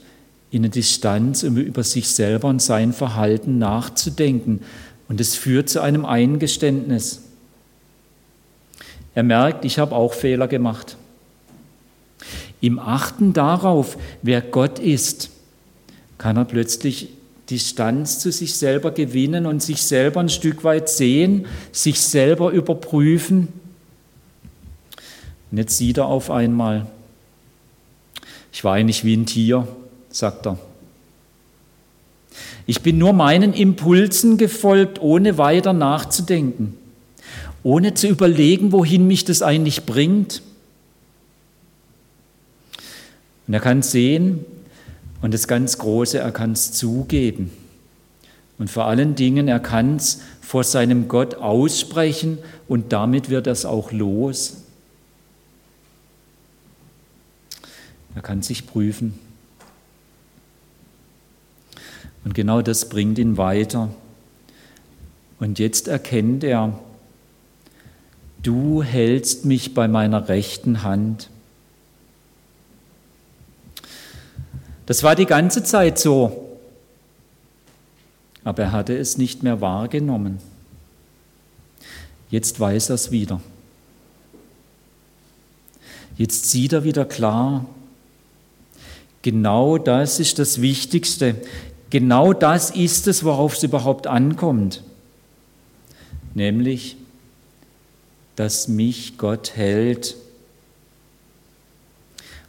in 0.50 0.60
eine 0.60 0.70
Distanz, 0.70 1.42
um 1.42 1.56
über 1.56 1.82
sich 1.82 2.08
selber 2.10 2.48
und 2.48 2.60
sein 2.60 2.92
Verhalten 2.92 3.58
nachzudenken. 3.58 4.60
Und 5.08 5.20
es 5.20 5.34
führt 5.34 5.68
zu 5.68 5.80
einem 5.80 6.04
Eingeständnis. 6.04 7.22
Er 9.14 9.22
merkt, 9.22 9.64
ich 9.64 9.78
habe 9.78 9.94
auch 9.94 10.12
Fehler 10.12 10.48
gemacht. 10.48 10.96
Im 12.60 12.78
Achten 12.78 13.32
darauf, 13.32 13.96
wer 14.22 14.40
Gott 14.40 14.78
ist, 14.78 15.30
kann 16.18 16.36
er 16.36 16.44
plötzlich 16.44 17.08
Distanz 17.50 18.18
zu 18.18 18.30
sich 18.30 18.54
selber 18.54 18.92
gewinnen 18.92 19.46
und 19.46 19.62
sich 19.62 19.82
selber 19.82 20.20
ein 20.20 20.28
Stück 20.28 20.64
weit 20.64 20.88
sehen, 20.88 21.46
sich 21.72 22.00
selber 22.00 22.50
überprüfen. 22.50 23.48
Und 25.50 25.58
jetzt 25.58 25.76
sieht 25.76 25.98
er 25.98 26.06
auf 26.06 26.30
einmal, 26.30 26.86
ich 28.52 28.64
war 28.64 28.74
eigentlich 28.74 29.04
wie 29.04 29.16
ein 29.16 29.26
Tier, 29.26 29.66
sagt 30.10 30.46
er. 30.46 30.58
Ich 32.66 32.82
bin 32.82 32.96
nur 32.98 33.12
meinen 33.12 33.52
Impulsen 33.52 34.38
gefolgt, 34.38 35.00
ohne 35.00 35.36
weiter 35.36 35.72
nachzudenken, 35.72 36.76
ohne 37.62 37.94
zu 37.94 38.06
überlegen, 38.06 38.72
wohin 38.72 39.06
mich 39.06 39.24
das 39.24 39.42
eigentlich 39.42 39.84
bringt. 39.84 40.42
Und 43.46 43.54
er 43.54 43.60
kann 43.60 43.82
sehen, 43.82 44.44
und 45.22 45.32
das 45.32 45.48
ganz 45.48 45.78
Große, 45.78 46.18
er 46.18 46.32
kann 46.32 46.52
es 46.52 46.72
zugeben. 46.72 47.50
Und 48.58 48.70
vor 48.70 48.84
allen 48.84 49.14
Dingen, 49.14 49.48
er 49.48 49.60
kann 49.60 49.96
es 49.96 50.20
vor 50.40 50.64
seinem 50.64 51.08
Gott 51.08 51.36
aussprechen 51.36 52.38
und 52.68 52.92
damit 52.92 53.30
wird 53.30 53.46
er 53.46 53.54
es 53.54 53.64
auch 53.64 53.92
los. 53.92 54.58
Er 58.14 58.22
kann 58.22 58.42
sich 58.42 58.66
prüfen. 58.66 59.18
Und 62.24 62.34
genau 62.34 62.62
das 62.62 62.88
bringt 62.88 63.18
ihn 63.18 63.36
weiter. 63.36 63.88
Und 65.40 65.58
jetzt 65.58 65.88
erkennt 65.88 66.44
er, 66.44 66.78
du 68.42 68.82
hältst 68.82 69.44
mich 69.44 69.74
bei 69.74 69.88
meiner 69.88 70.28
rechten 70.28 70.82
Hand. 70.82 71.30
Das 74.92 75.02
war 75.02 75.16
die 75.16 75.24
ganze 75.24 75.64
Zeit 75.64 75.98
so. 75.98 76.58
Aber 78.44 78.64
er 78.64 78.72
hatte 78.72 78.94
es 78.94 79.16
nicht 79.16 79.42
mehr 79.42 79.62
wahrgenommen. 79.62 80.38
Jetzt 82.28 82.60
weiß 82.60 82.90
er 82.90 82.96
es 82.96 83.10
wieder. 83.10 83.40
Jetzt 86.18 86.50
sieht 86.50 86.74
er 86.74 86.84
wieder 86.84 87.06
klar, 87.06 87.64
genau 89.22 89.78
das 89.78 90.20
ist 90.20 90.38
das 90.38 90.60
Wichtigste. 90.60 91.36
Genau 91.88 92.34
das 92.34 92.70
ist 92.70 93.06
es, 93.06 93.24
worauf 93.24 93.54
es 93.56 93.62
überhaupt 93.62 94.06
ankommt. 94.06 94.82
Nämlich, 96.34 96.98
dass 98.36 98.68
mich 98.68 99.16
Gott 99.16 99.56
hält 99.56 100.16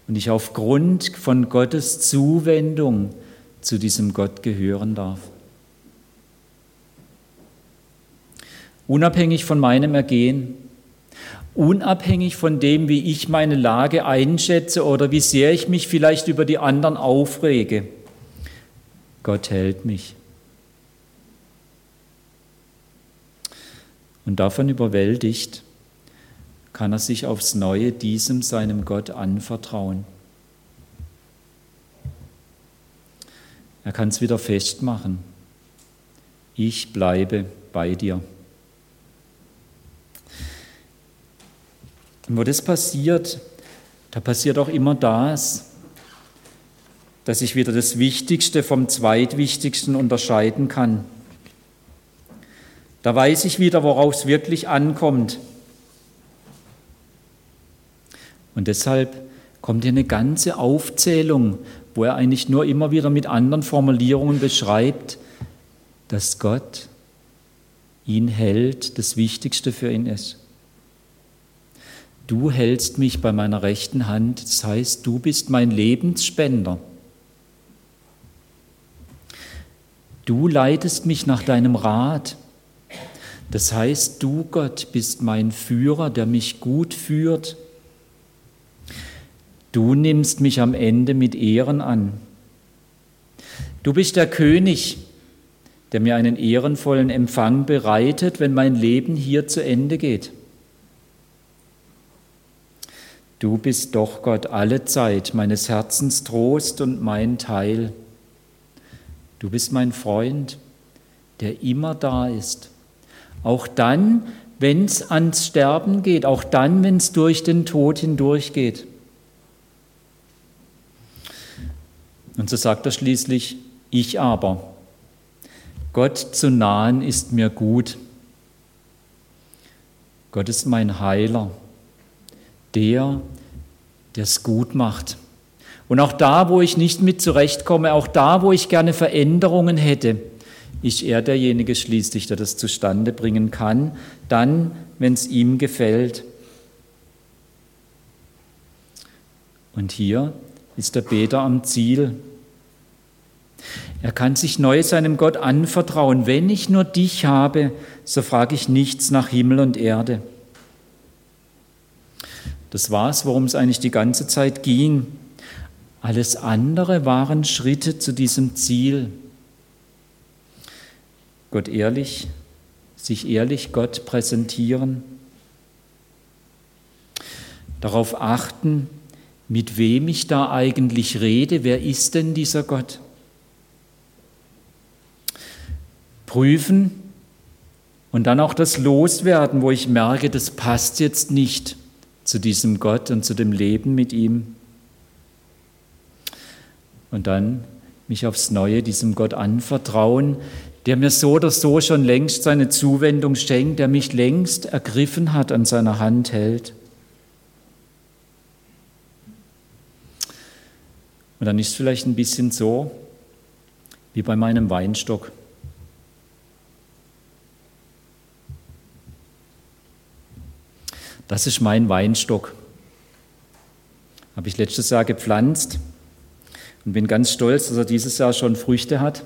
und 0.07 0.17
ich 0.17 0.29
aufgrund 0.29 1.15
von 1.15 1.49
Gottes 1.49 2.01
Zuwendung 2.01 3.11
zu 3.61 3.77
diesem 3.77 4.13
Gott 4.13 4.43
gehören 4.43 4.95
darf. 4.95 5.19
unabhängig 8.87 9.45
von 9.45 9.59
meinem 9.59 9.95
Ergehen, 9.95 10.55
unabhängig 11.55 12.35
von 12.35 12.59
dem, 12.59 12.87
wie 12.87 13.11
ich 13.11 13.29
meine 13.29 13.55
Lage 13.55 14.05
einschätze 14.05 14.85
oder 14.85 15.11
wie 15.11 15.19
sehr 15.19 15.53
ich 15.53 15.67
mich 15.67 15.87
vielleicht 15.87 16.27
über 16.27 16.45
die 16.45 16.57
anderen 16.57 16.97
aufrege. 16.97 17.87
Gott 19.21 19.49
hält 19.49 19.85
mich. 19.85 20.15
Und 24.25 24.39
davon 24.39 24.69
überwältigt 24.69 25.63
kann 26.83 26.91
er 26.91 26.99
sich 26.99 27.25
aufs 27.25 27.55
neue 27.55 27.93
diesem 27.93 28.41
seinem 28.41 28.83
Gott 28.83 29.09
anvertrauen. 29.09 30.03
Er 33.85 33.93
kann 33.93 34.09
es 34.09 34.19
wieder 34.19 34.37
festmachen. 34.37 35.19
Ich 36.55 36.91
bleibe 36.91 37.45
bei 37.71 37.95
dir. 37.95 38.19
Und 42.27 42.35
wo 42.35 42.43
das 42.43 42.61
passiert, 42.61 43.39
da 44.11 44.19
passiert 44.19 44.57
auch 44.57 44.67
immer 44.67 44.93
das, 44.93 45.67
dass 47.23 47.41
ich 47.41 47.55
wieder 47.55 47.71
das 47.71 47.97
Wichtigste 47.97 48.61
vom 48.61 48.89
Zweitwichtigsten 48.89 49.95
unterscheiden 49.95 50.67
kann. 50.67 51.05
Da 53.03 53.15
weiß 53.15 53.45
ich 53.45 53.59
wieder, 53.59 53.83
worauf 53.83 54.15
es 54.15 54.25
wirklich 54.25 54.67
ankommt. 54.67 55.39
Und 58.55 58.67
deshalb 58.67 59.21
kommt 59.61 59.83
hier 59.83 59.91
eine 59.91 60.03
ganze 60.03 60.57
Aufzählung, 60.57 61.57
wo 61.95 62.03
er 62.03 62.15
eigentlich 62.15 62.49
nur 62.49 62.65
immer 62.65 62.91
wieder 62.91 63.09
mit 63.09 63.25
anderen 63.25 63.63
Formulierungen 63.63 64.39
beschreibt, 64.39 65.17
dass 66.07 66.39
Gott 66.39 66.87
ihn 68.05 68.27
hält, 68.27 68.97
das 68.97 69.15
Wichtigste 69.15 69.71
für 69.71 69.91
ihn 69.91 70.05
ist. 70.05 70.37
Du 72.27 72.51
hältst 72.51 72.97
mich 72.97 73.21
bei 73.21 73.31
meiner 73.31 73.63
rechten 73.63 74.07
Hand, 74.07 74.43
das 74.43 74.63
heißt, 74.63 75.05
du 75.05 75.19
bist 75.19 75.49
mein 75.49 75.71
Lebensspender. 75.71 76.79
Du 80.25 80.47
leitest 80.47 81.05
mich 81.05 81.25
nach 81.25 81.43
deinem 81.43 81.75
Rat. 81.75 82.37
Das 83.51 83.73
heißt, 83.73 84.23
du 84.23 84.45
Gott 84.49 84.87
bist 84.93 85.21
mein 85.21 85.51
Führer, 85.51 86.09
der 86.09 86.25
mich 86.25 86.61
gut 86.61 86.93
führt. 86.93 87.57
Du 89.73 89.95
nimmst 89.95 90.39
mich 90.39 90.61
am 90.61 90.73
Ende 90.73 91.15
mit 91.15 91.35
Ehren 91.35 91.81
an. 91.81 92.13
Du 93.81 93.91
bist 93.91 94.15
der 94.15 94.29
König, 94.29 94.99
der 95.91 95.99
mir 95.99 96.15
einen 96.15 96.37
ehrenvollen 96.37 97.09
Empfang 97.09 97.65
bereitet, 97.65 98.39
wenn 98.39 98.53
mein 98.53 98.75
Leben 98.75 99.15
hier 99.15 99.47
zu 99.47 99.63
Ende 99.63 99.97
geht. 99.97 100.31
Du 103.39 103.57
bist 103.57 103.95
doch 103.95 104.21
Gott 104.21 104.45
alle 104.45 104.85
Zeit 104.85 105.33
meines 105.33 105.67
Herzens 105.67 106.23
Trost 106.23 106.79
und 106.79 107.01
mein 107.01 107.39
Teil. 107.39 107.91
Du 109.39 109.49
bist 109.49 109.73
mein 109.73 109.91
Freund, 109.91 110.59
der 111.41 111.63
immer 111.63 111.95
da 111.95 112.27
ist. 112.27 112.69
Auch 113.41 113.67
dann, 113.67 114.23
wenn 114.59 114.85
es 114.85 115.09
ans 115.11 115.47
Sterben 115.47 116.03
geht, 116.03 116.27
auch 116.27 116.43
dann, 116.43 116.83
wenn 116.83 116.97
es 116.97 117.11
durch 117.11 117.43
den 117.43 117.65
Tod 117.65 117.99
hindurchgeht. 117.99 118.87
Und 122.37 122.49
so 122.49 122.55
sagt 122.55 122.85
er 122.85 122.91
schließlich, 122.91 123.57
ich 123.89 124.19
aber. 124.19 124.73
Gott 125.91 126.17
zu 126.17 126.49
nahen 126.49 127.01
ist 127.01 127.31
mir 127.31 127.49
gut. 127.49 127.97
Gott 130.31 130.49
ist 130.49 130.65
mein 130.65 130.99
Heiler 130.99 131.51
der, 132.73 133.21
der 134.15 134.23
es 134.23 134.43
gut 134.43 134.75
macht. 134.75 135.17
Und 135.87 135.99
auch 135.99 136.13
da, 136.13 136.49
wo 136.49 136.61
ich 136.61 136.77
nicht 136.77 137.01
mit 137.01 137.21
zurechtkomme, 137.21 137.93
auch 137.93 138.07
da, 138.07 138.41
wo 138.41 138.51
ich 138.51 138.69
gerne 138.69 138.93
Veränderungen 138.93 139.77
hätte, 139.77 140.17
ist 140.81 141.01
er 141.03 141.21
derjenige 141.21 141.75
schließlich, 141.75 142.27
der 142.27 142.37
das 142.37 142.57
zustande 142.57 143.13
bringen 143.13 143.51
kann, 143.51 143.95
dann, 144.27 144.71
wenn 144.99 145.13
es 145.13 145.27
ihm 145.27 145.57
gefällt. 145.57 146.23
Und 149.75 149.91
hier 149.91 150.33
ist 150.77 150.95
der 150.95 151.01
Beter 151.01 151.39
am 151.39 151.63
Ziel. 151.63 152.15
Er 154.01 154.11
kann 154.11 154.35
sich 154.35 154.59
neu 154.59 154.83
seinem 154.83 155.17
Gott 155.17 155.37
anvertrauen. 155.37 156.25
Wenn 156.25 156.49
ich 156.49 156.69
nur 156.69 156.83
dich 156.83 157.25
habe, 157.25 157.71
so 158.03 158.21
frage 158.21 158.55
ich 158.55 158.67
nichts 158.67 159.11
nach 159.11 159.29
Himmel 159.29 159.59
und 159.59 159.77
Erde. 159.77 160.21
Das 162.69 162.91
war 162.91 163.09
es, 163.09 163.25
worum 163.25 163.45
es 163.45 163.55
eigentlich 163.55 163.79
die 163.79 163.91
ganze 163.91 164.27
Zeit 164.27 164.63
ging. 164.63 165.07
Alles 166.01 166.35
andere 166.35 167.05
waren 167.05 167.43
Schritte 167.43 167.97
zu 167.99 168.11
diesem 168.11 168.55
Ziel. 168.55 169.09
Gott 171.51 171.67
ehrlich, 171.67 172.27
sich 172.97 173.29
ehrlich 173.29 173.71
Gott 173.71 174.05
präsentieren, 174.05 175.03
darauf 177.79 178.19
achten, 178.19 178.89
mit 179.53 179.77
wem 179.77 180.07
ich 180.07 180.25
da 180.25 180.49
eigentlich 180.49 181.21
rede, 181.21 181.63
wer 181.63 181.79
ist 181.79 182.15
denn 182.15 182.33
dieser 182.33 182.63
Gott? 182.63 182.99
Prüfen 186.25 186.89
und 188.11 188.23
dann 188.23 188.39
auch 188.39 188.55
das 188.55 188.79
Loswerden, 188.79 189.61
wo 189.61 189.69
ich 189.69 189.87
merke, 189.87 190.31
das 190.31 190.49
passt 190.49 190.99
jetzt 190.99 191.29
nicht 191.29 191.77
zu 192.23 192.39
diesem 192.39 192.79
Gott 192.79 193.11
und 193.11 193.23
zu 193.23 193.35
dem 193.35 193.51
Leben 193.51 193.93
mit 193.93 194.11
ihm. 194.11 194.55
Und 197.11 197.27
dann 197.27 197.63
mich 198.07 198.25
aufs 198.25 198.49
Neue 198.49 198.81
diesem 198.81 199.13
Gott 199.13 199.35
anvertrauen, 199.35 200.37
der 200.87 200.97
mir 200.97 201.11
so 201.11 201.33
oder 201.33 201.51
so 201.51 201.79
schon 201.79 202.03
längst 202.03 202.41
seine 202.41 202.69
Zuwendung 202.69 203.35
schenkt, 203.35 203.77
der 203.77 203.87
mich 203.87 204.13
längst 204.13 204.65
ergriffen 204.65 205.31
hat, 205.31 205.51
an 205.51 205.65
seiner 205.65 205.99
Hand 205.99 206.31
hält. 206.31 206.73
Und 211.43 211.47
dann 211.47 211.59
ist 211.59 211.71
es 211.71 211.75
vielleicht 211.75 212.05
ein 212.05 212.15
bisschen 212.15 212.51
so 212.51 212.89
wie 214.13 214.21
bei 214.21 214.37
meinem 214.37 214.69
Weinstock. 214.69 215.33
Das 221.27 221.45
ist 221.45 221.59
mein 221.59 221.89
Weinstock. 221.89 222.55
Habe 224.37 224.47
ich 224.47 224.57
letztes 224.57 224.89
Jahr 224.89 225.03
gepflanzt 225.03 225.79
und 226.85 226.93
bin 226.93 227.07
ganz 227.07 227.33
stolz, 227.33 227.67
dass 227.67 227.75
er 227.75 227.83
dieses 227.83 228.17
Jahr 228.19 228.31
schon 228.31 228.55
Früchte 228.55 229.01
hat. 229.01 229.25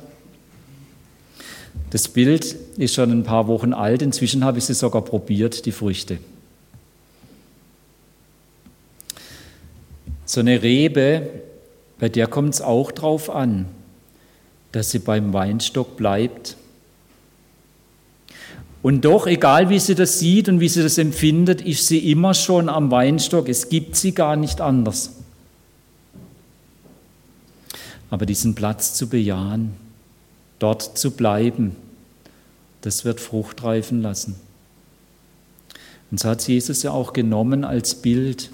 Das 1.91 2.07
Bild 2.07 2.45
ist 2.79 2.95
schon 2.95 3.11
ein 3.11 3.25
paar 3.25 3.47
Wochen 3.47 3.73
alt, 3.73 4.01
inzwischen 4.01 4.43
habe 4.43 4.57
ich 4.57 4.65
sie 4.65 4.73
sogar 4.73 5.03
probiert, 5.03 5.67
die 5.67 5.71
Früchte. 5.71 6.17
So 10.25 10.39
eine 10.39 10.63
Rebe, 10.63 11.43
bei 11.99 12.09
der 12.09 12.27
kommt 12.27 12.53
es 12.53 12.61
auch 12.61 12.91
darauf 12.91 13.29
an, 13.29 13.65
dass 14.71 14.91
sie 14.91 14.99
beim 14.99 15.33
Weinstock 15.33 15.97
bleibt 15.97 16.57
und 18.87 19.03
doch, 19.03 19.27
egal 19.27 19.69
wie 19.69 19.79
sie 19.79 19.95
das 19.95 20.19
sieht 20.19 20.47
und 20.47 20.61
wie 20.61 20.69
sie 20.69 20.81
das 20.81 20.97
empfindet, 20.97 21.61
ist 21.61 21.87
sie 21.87 22.09
immer 22.09 22.33
schon 22.33 22.69
am 22.69 22.89
Weinstock. 22.91 23.49
Es 23.49 23.67
gibt 23.67 23.97
sie 23.97 24.13
gar 24.13 24.37
nicht 24.37 24.61
anders. 24.61 25.11
Aber 28.09 28.25
diesen 28.25 28.55
Platz 28.55 28.93
zu 28.93 29.09
bejahen, 29.09 29.73
dort 30.59 30.97
zu 30.97 31.11
bleiben, 31.11 31.75
das 32.79 33.03
wird 33.03 33.19
Frucht 33.19 33.61
reifen 33.63 34.01
lassen. 34.01 34.35
Und 36.09 36.21
so 36.21 36.29
hat 36.29 36.47
Jesus 36.47 36.83
ja 36.83 36.91
auch 36.91 37.11
genommen 37.11 37.65
als 37.65 37.95
Bild. 37.95 38.49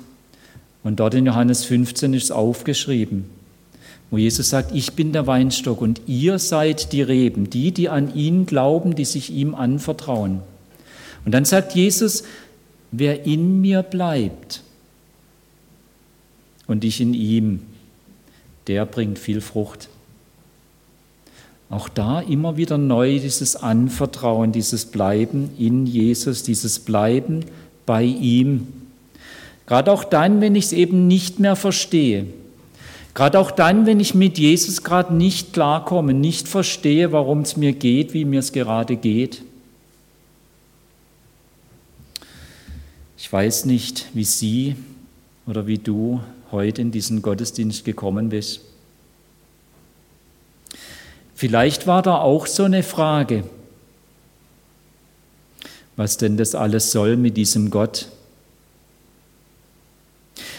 Und 0.84 1.00
dort 1.00 1.14
in 1.14 1.26
Johannes 1.26 1.66
15 1.66 2.14
ist 2.14 2.26
es 2.26 2.32
aufgeschrieben 2.32 3.26
wo 4.14 4.20
Jesus 4.20 4.50
sagt, 4.50 4.76
ich 4.76 4.94
bin 4.94 5.12
der 5.12 5.26
Weinstock 5.26 5.82
und 5.82 6.02
ihr 6.06 6.38
seid 6.38 6.92
die 6.94 7.02
Reben, 7.02 7.50
die, 7.50 7.72
die 7.72 7.90
an 7.90 8.14
ihn 8.14 8.46
glauben, 8.46 8.94
die 8.94 9.06
sich 9.06 9.32
ihm 9.32 9.56
anvertrauen. 9.56 10.42
Und 11.26 11.32
dann 11.32 11.46
sagt 11.46 11.74
Jesus, 11.74 12.24
wer 12.92 13.26
in 13.26 13.60
mir 13.60 13.82
bleibt 13.82 14.62
und 16.68 16.84
ich 16.84 17.02
in 17.02 17.16
ihm, 17.16 17.62
der 18.68 18.86
bringt 18.86 19.18
viel 19.18 19.42
Frucht. 19.42 19.90
Auch 21.72 21.90
da 21.90 22.20
immer 22.22 22.56
wieder 22.56 22.78
neu 22.78 23.18
dieses 23.18 23.56
Anvertrauen, 23.56 24.52
dieses 24.52 24.86
Bleiben 24.86 25.50
in 25.58 25.88
Jesus, 25.88 26.44
dieses 26.44 26.78
Bleiben 26.78 27.46
bei 27.88 28.04
ihm. 28.04 28.68
Gerade 29.66 29.92
auch 29.92 30.04
dann, 30.04 30.42
wenn 30.42 30.56
ich 30.56 30.66
es 30.66 30.74
eben 30.74 31.08
nicht 31.08 31.40
mehr 31.40 31.56
verstehe, 31.56 32.28
Gerade 33.14 33.38
auch 33.38 33.52
dann, 33.52 33.86
wenn 33.86 34.00
ich 34.00 34.16
mit 34.16 34.40
Jesus 34.40 34.84
gerade 34.84 35.14
nicht 35.14 35.54
klarkomme, 35.54 36.14
nicht 36.14 36.48
verstehe, 36.48 37.12
warum 37.12 37.42
es 37.42 37.58
mir 37.58 37.74
geht, 37.74 38.14
wie 38.14 38.26
mir 38.26 38.40
es 38.40 38.52
gerade 38.52 38.96
geht. 38.96 39.44
Ich 43.18 43.32
weiß 43.32 43.66
nicht, 43.66 44.08
wie 44.14 44.24
Sie 44.24 44.76
oder 45.46 45.68
wie 45.68 45.78
du 45.78 46.22
heute 46.52 46.82
in 46.82 46.92
diesen 46.92 47.22
Gottesdienst 47.22 47.86
gekommen 47.86 48.30
bist. 48.30 48.62
Vielleicht 51.36 51.86
war 51.88 52.02
da 52.02 52.18
auch 52.18 52.48
so 52.48 52.64
eine 52.64 52.84
Frage, 52.84 53.44
was 55.96 56.18
denn 56.18 56.38
das 56.38 56.56
alles 56.56 56.92
soll 56.92 57.16
mit 57.16 57.38
diesem 57.38 57.70
Gott. 57.70 58.08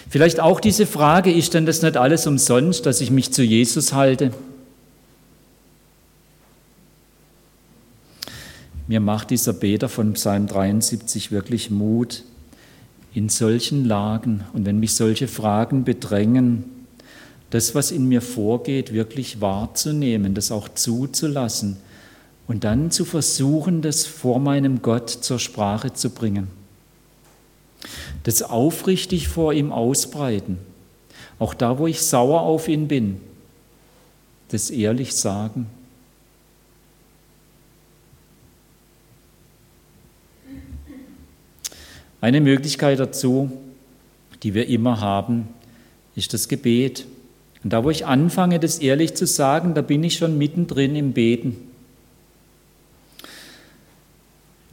Vielleicht 0.09 0.41
auch 0.41 0.61
diese 0.61 0.87
Frage, 0.87 1.33
ist 1.33 1.55
denn 1.55 1.67
das 1.67 1.83
nicht 1.83 1.97
alles 1.97 2.27
umsonst, 2.27 2.87
dass 2.87 3.01
ich 3.01 3.11
mich 3.11 3.33
zu 3.33 3.43
Jesus 3.43 3.93
halte? 3.93 4.33
Mir 8.87 9.01
macht 9.01 9.31
dieser 9.31 9.55
Beter 9.55 9.89
von 9.89 10.13
Psalm 10.13 10.47
73 10.47 11.33
wirklich 11.33 11.71
Mut, 11.71 12.23
in 13.15 13.29
solchen 13.29 13.85
Lagen 13.85 14.45
und 14.53 14.67
wenn 14.67 14.79
mich 14.79 14.95
solche 14.95 15.29
Fragen 15.29 15.85
bedrängen, 15.85 16.65
das, 17.51 17.75
was 17.75 17.93
in 17.93 18.09
mir 18.09 18.21
vorgeht, 18.21 18.93
wirklich 18.93 19.41
wahrzunehmen, 19.41 20.35
das 20.35 20.51
auch 20.51 20.69
zuzulassen 20.69 21.77
und 22.49 22.65
dann 22.65 22.91
zu 22.91 23.05
versuchen, 23.05 23.81
das 23.81 24.05
vor 24.05 24.41
meinem 24.41 24.83
Gott 24.83 25.09
zur 25.09 25.39
Sprache 25.39 25.93
zu 25.93 26.11
bringen. 26.11 26.49
Das 28.23 28.43
aufrichtig 28.43 29.29
vor 29.29 29.53
ihm 29.53 29.73
ausbreiten, 29.73 30.59
auch 31.39 31.55
da, 31.55 31.79
wo 31.79 31.87
ich 31.87 32.03
sauer 32.03 32.41
auf 32.41 32.69
ihn 32.69 32.89
bin, 32.89 33.21
das 34.49 34.71
ehrlich 34.71 35.15
sagen. 35.15 35.67
Eine 42.21 42.41
Möglichkeit 42.41 43.01
dazu, 43.01 43.53
die 44.43 44.55
wir 44.55 44.69
immer 44.69 45.01
haben, 45.01 45.49
ist 46.17 46.33
das 46.33 46.49
Gebet. 46.49 47.07
Und 47.63 47.73
da, 47.73 47.85
wo 47.85 47.91
ich 47.91 48.07
anfange, 48.07 48.59
das 48.59 48.79
ehrlich 48.79 49.15
zu 49.15 49.27
sagen, 49.27 49.75
da 49.75 49.83
bin 49.83 50.03
ich 50.05 50.17
schon 50.17 50.39
mittendrin 50.39 50.97
im 50.97 51.13
Beten. 51.13 51.57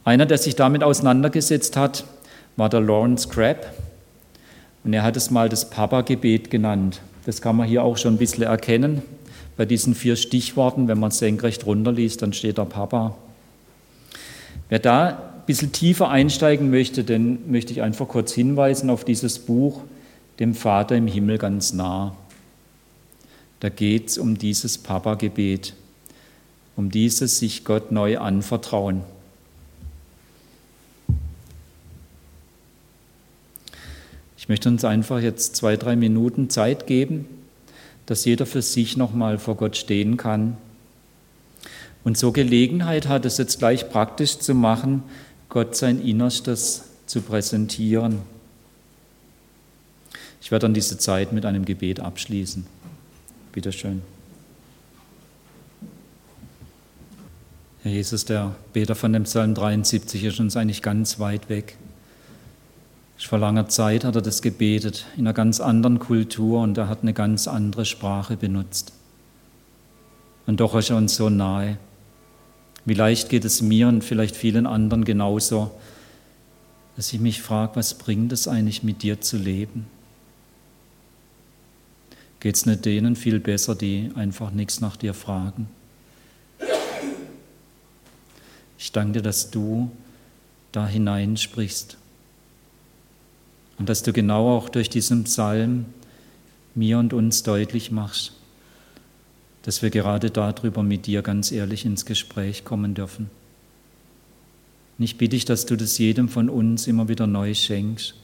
Einer, 0.04 0.26
der 0.26 0.38
sich 0.38 0.56
damit 0.56 0.82
auseinandergesetzt 0.82 1.76
hat, 1.76 2.04
war 2.56 2.68
der 2.68 2.80
Lawrence 2.80 3.28
Crabb. 3.28 3.72
Und 4.84 4.92
er 4.92 5.02
hat 5.02 5.16
es 5.16 5.30
mal 5.30 5.48
das 5.48 5.70
Papa-Gebet 5.70 6.50
genannt. 6.50 7.00
Das 7.24 7.40
kann 7.40 7.56
man 7.56 7.68
hier 7.68 7.84
auch 7.84 7.96
schon 7.96 8.14
ein 8.14 8.18
bisschen 8.18 8.42
erkennen. 8.44 9.02
Bei 9.56 9.64
diesen 9.64 9.94
vier 9.94 10.16
Stichworten, 10.16 10.88
wenn 10.88 10.98
man 10.98 11.10
senkrecht 11.10 11.66
runterliest, 11.66 12.22
dann 12.22 12.32
steht 12.32 12.58
da 12.58 12.64
Papa. 12.64 13.16
Wer 14.68 14.78
da 14.78 15.08
ein 15.08 15.46
bisschen 15.46 15.72
tiefer 15.72 16.08
einsteigen 16.08 16.70
möchte, 16.70 17.04
dann 17.04 17.50
möchte 17.50 17.72
ich 17.72 17.82
einfach 17.82 18.08
kurz 18.08 18.32
hinweisen 18.32 18.90
auf 18.90 19.04
dieses 19.04 19.38
Buch, 19.38 19.82
dem 20.40 20.54
Vater 20.54 20.96
im 20.96 21.06
Himmel 21.06 21.38
ganz 21.38 21.72
nah. 21.72 22.16
Da 23.60 23.68
geht 23.68 24.08
es 24.08 24.18
um 24.18 24.38
dieses 24.38 24.78
Papa-Gebet, 24.78 25.74
um 26.74 26.90
dieses 26.90 27.38
sich 27.38 27.64
Gott 27.64 27.92
neu 27.92 28.18
anvertrauen. 28.18 29.02
Ich 34.42 34.48
möchte 34.48 34.68
uns 34.68 34.84
einfach 34.84 35.20
jetzt 35.20 35.54
zwei, 35.54 35.76
drei 35.76 35.94
Minuten 35.94 36.50
Zeit 36.50 36.88
geben, 36.88 37.26
dass 38.06 38.24
jeder 38.24 38.44
für 38.44 38.60
sich 38.60 38.96
nochmal 38.96 39.38
vor 39.38 39.54
Gott 39.56 39.76
stehen 39.76 40.16
kann 40.16 40.56
und 42.02 42.18
so 42.18 42.32
Gelegenheit 42.32 43.06
hat, 43.06 43.24
es 43.24 43.38
jetzt 43.38 43.60
gleich 43.60 43.88
praktisch 43.88 44.40
zu 44.40 44.56
machen, 44.56 45.04
Gott 45.48 45.76
sein 45.76 46.04
Innerstes 46.04 46.82
zu 47.06 47.20
präsentieren. 47.20 48.18
Ich 50.40 50.50
werde 50.50 50.64
dann 50.64 50.74
diese 50.74 50.98
Zeit 50.98 51.32
mit 51.32 51.46
einem 51.46 51.64
Gebet 51.64 52.00
abschließen. 52.00 52.66
Bitte 53.52 53.70
schön. 53.70 54.02
Herr 57.84 57.92
Jesus, 57.92 58.24
der 58.24 58.56
Beter 58.72 58.96
von 58.96 59.12
dem 59.12 59.22
Psalm 59.22 59.54
73 59.54 60.24
ist 60.24 60.40
uns 60.40 60.56
eigentlich 60.56 60.82
ganz 60.82 61.20
weit 61.20 61.48
weg. 61.48 61.76
Vor 63.26 63.38
langer 63.38 63.68
Zeit 63.68 64.04
hat 64.04 64.16
er 64.16 64.22
das 64.22 64.42
gebetet, 64.42 65.06
in 65.16 65.22
einer 65.22 65.32
ganz 65.32 65.60
anderen 65.60 65.98
Kultur 65.98 66.60
und 66.60 66.76
er 66.76 66.88
hat 66.88 67.02
eine 67.02 67.14
ganz 67.14 67.48
andere 67.48 67.84
Sprache 67.84 68.36
benutzt. 68.36 68.92
Und 70.46 70.60
doch 70.60 70.74
ist 70.74 70.90
er 70.90 70.96
uns 70.96 71.14
so 71.14 71.30
nahe. 71.30 71.78
Wie 72.84 72.94
leicht 72.94 73.28
geht 73.28 73.44
es 73.44 73.62
mir 73.62 73.88
und 73.88 74.02
vielleicht 74.02 74.36
vielen 74.36 74.66
anderen 74.66 75.04
genauso, 75.04 75.70
dass 76.96 77.12
ich 77.12 77.20
mich 77.20 77.40
frage, 77.40 77.76
was 77.76 77.94
bringt 77.94 78.32
es 78.32 78.48
eigentlich 78.48 78.82
mit 78.82 79.02
dir 79.02 79.20
zu 79.20 79.38
leben? 79.38 79.86
Geht 82.40 82.56
es 82.56 82.66
nicht 82.66 82.84
denen 82.84 83.14
viel 83.14 83.38
besser, 83.38 83.76
die 83.76 84.10
einfach 84.16 84.50
nichts 84.50 84.80
nach 84.80 84.96
dir 84.96 85.14
fragen? 85.14 85.68
Ich 88.78 88.90
danke 88.90 89.12
dir, 89.12 89.22
dass 89.22 89.52
du 89.52 89.90
da 90.72 90.88
hineinsprichst 90.88 91.98
und 93.82 93.88
dass 93.88 94.04
du 94.04 94.12
genau 94.12 94.56
auch 94.56 94.68
durch 94.68 94.90
diesen 94.90 95.24
Psalm 95.24 95.86
mir 96.76 97.00
und 97.00 97.12
uns 97.12 97.42
deutlich 97.42 97.90
machst, 97.90 98.32
dass 99.62 99.82
wir 99.82 99.90
gerade 99.90 100.30
darüber 100.30 100.84
mit 100.84 101.06
dir 101.06 101.20
ganz 101.22 101.50
ehrlich 101.50 101.84
ins 101.84 102.06
Gespräch 102.06 102.64
kommen 102.64 102.94
dürfen. 102.94 103.28
Und 104.96 105.04
ich 105.04 105.18
bitte 105.18 105.30
dich, 105.30 105.46
dass 105.46 105.66
du 105.66 105.74
das 105.74 105.98
jedem 105.98 106.28
von 106.28 106.48
uns 106.48 106.86
immer 106.86 107.08
wieder 107.08 107.26
neu 107.26 107.54
schenkst, 107.54 108.14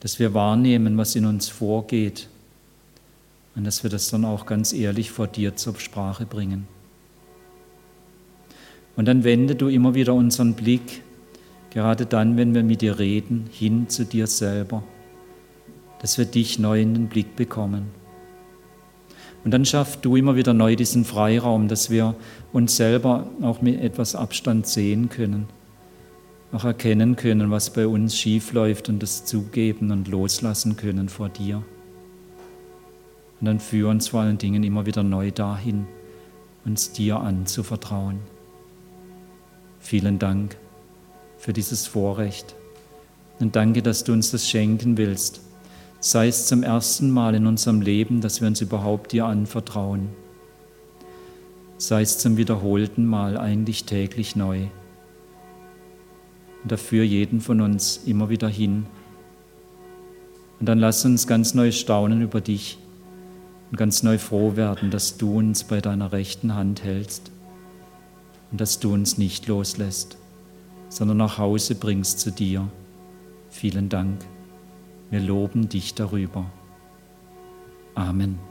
dass 0.00 0.18
wir 0.18 0.32
wahrnehmen, 0.32 0.96
was 0.96 1.14
in 1.14 1.26
uns 1.26 1.50
vorgeht 1.50 2.30
und 3.54 3.64
dass 3.64 3.82
wir 3.82 3.90
das 3.90 4.08
dann 4.08 4.24
auch 4.24 4.46
ganz 4.46 4.72
ehrlich 4.72 5.10
vor 5.10 5.26
dir 5.26 5.56
zur 5.56 5.78
Sprache 5.78 6.24
bringen. 6.24 6.66
Und 8.96 9.04
dann 9.04 9.24
wende 9.24 9.56
du 9.56 9.68
immer 9.68 9.94
wieder 9.94 10.14
unseren 10.14 10.54
Blick, 10.54 11.02
gerade 11.70 12.06
dann, 12.06 12.36
wenn 12.36 12.54
wir 12.54 12.62
mit 12.62 12.80
dir 12.80 12.98
reden, 12.98 13.48
hin 13.50 13.88
zu 13.88 14.04
dir 14.04 14.26
selber, 14.26 14.82
dass 16.00 16.18
wir 16.18 16.24
dich 16.24 16.58
neu 16.58 16.80
in 16.80 16.94
den 16.94 17.08
Blick 17.08 17.36
bekommen 17.36 17.90
und 19.44 19.52
dann 19.52 19.64
schaff 19.64 19.98
du 20.00 20.16
immer 20.16 20.36
wieder 20.36 20.52
neu 20.52 20.76
diesen 20.76 21.04
Freiraum, 21.04 21.68
dass 21.68 21.90
wir 21.90 22.14
uns 22.52 22.76
selber 22.76 23.28
auch 23.40 23.62
mit 23.62 23.80
etwas 23.80 24.14
Abstand 24.14 24.66
sehen 24.66 25.08
können, 25.08 25.46
auch 26.52 26.64
erkennen 26.64 27.16
können, 27.16 27.50
was 27.50 27.70
bei 27.70 27.86
uns 27.86 28.16
schief 28.16 28.52
läuft 28.52 28.88
und 28.88 29.02
das 29.02 29.24
zugeben 29.24 29.90
und 29.90 30.08
loslassen 30.08 30.76
können 30.76 31.08
vor 31.08 31.28
dir. 31.28 31.62
Und 33.40 33.46
dann 33.46 33.60
führ 33.60 33.88
uns 33.88 34.08
vor 34.08 34.20
allen 34.20 34.38
Dingen 34.38 34.64
immer 34.64 34.86
wieder 34.86 35.04
neu 35.04 35.30
dahin, 35.30 35.86
uns 36.64 36.92
dir 36.92 37.20
anzuvertrauen. 37.20 38.18
Vielen 39.78 40.18
Dank 40.18 40.56
für 41.38 41.52
dieses 41.52 41.86
Vorrecht 41.86 42.54
und 43.40 43.56
danke, 43.56 43.82
dass 43.82 44.04
du 44.04 44.12
uns 44.12 44.30
das 44.30 44.48
schenken 44.48 44.96
willst 44.96 45.40
sei 46.00 46.28
es 46.28 46.46
zum 46.46 46.62
ersten 46.62 47.10
Mal 47.10 47.34
in 47.34 47.46
unserem 47.46 47.80
Leben, 47.80 48.20
dass 48.20 48.40
wir 48.40 48.48
uns 48.48 48.60
überhaupt 48.60 49.12
dir 49.12 49.26
anvertrauen, 49.26 50.08
sei 51.76 52.02
es 52.02 52.18
zum 52.18 52.36
wiederholten 52.36 53.04
Mal, 53.04 53.36
eigentlich 53.36 53.84
täglich 53.84 54.36
neu. 54.36 54.68
Und 56.62 56.72
dafür 56.72 57.04
jeden 57.04 57.40
von 57.40 57.60
uns 57.60 58.00
immer 58.04 58.28
wieder 58.28 58.48
hin. 58.48 58.86
Und 60.60 60.68
dann 60.68 60.78
lass 60.78 61.04
uns 61.04 61.26
ganz 61.26 61.54
neu 61.54 61.70
staunen 61.72 62.20
über 62.20 62.40
dich 62.40 62.78
und 63.70 63.76
ganz 63.76 64.02
neu 64.02 64.18
froh 64.18 64.56
werden, 64.56 64.90
dass 64.90 65.18
du 65.18 65.38
uns 65.38 65.64
bei 65.64 65.80
deiner 65.80 66.12
rechten 66.12 66.54
Hand 66.54 66.82
hältst 66.82 67.30
und 68.50 68.60
dass 68.60 68.80
du 68.80 68.92
uns 68.92 69.18
nicht 69.18 69.46
loslässt, 69.46 70.16
sondern 70.88 71.18
nach 71.18 71.38
Hause 71.38 71.74
bringst 71.74 72.20
zu 72.20 72.30
dir. 72.30 72.68
Vielen 73.50 73.88
Dank. 73.88 74.24
Wir 75.10 75.20
loben 75.20 75.68
dich 75.68 75.94
darüber. 75.94 76.50
Amen. 77.94 78.47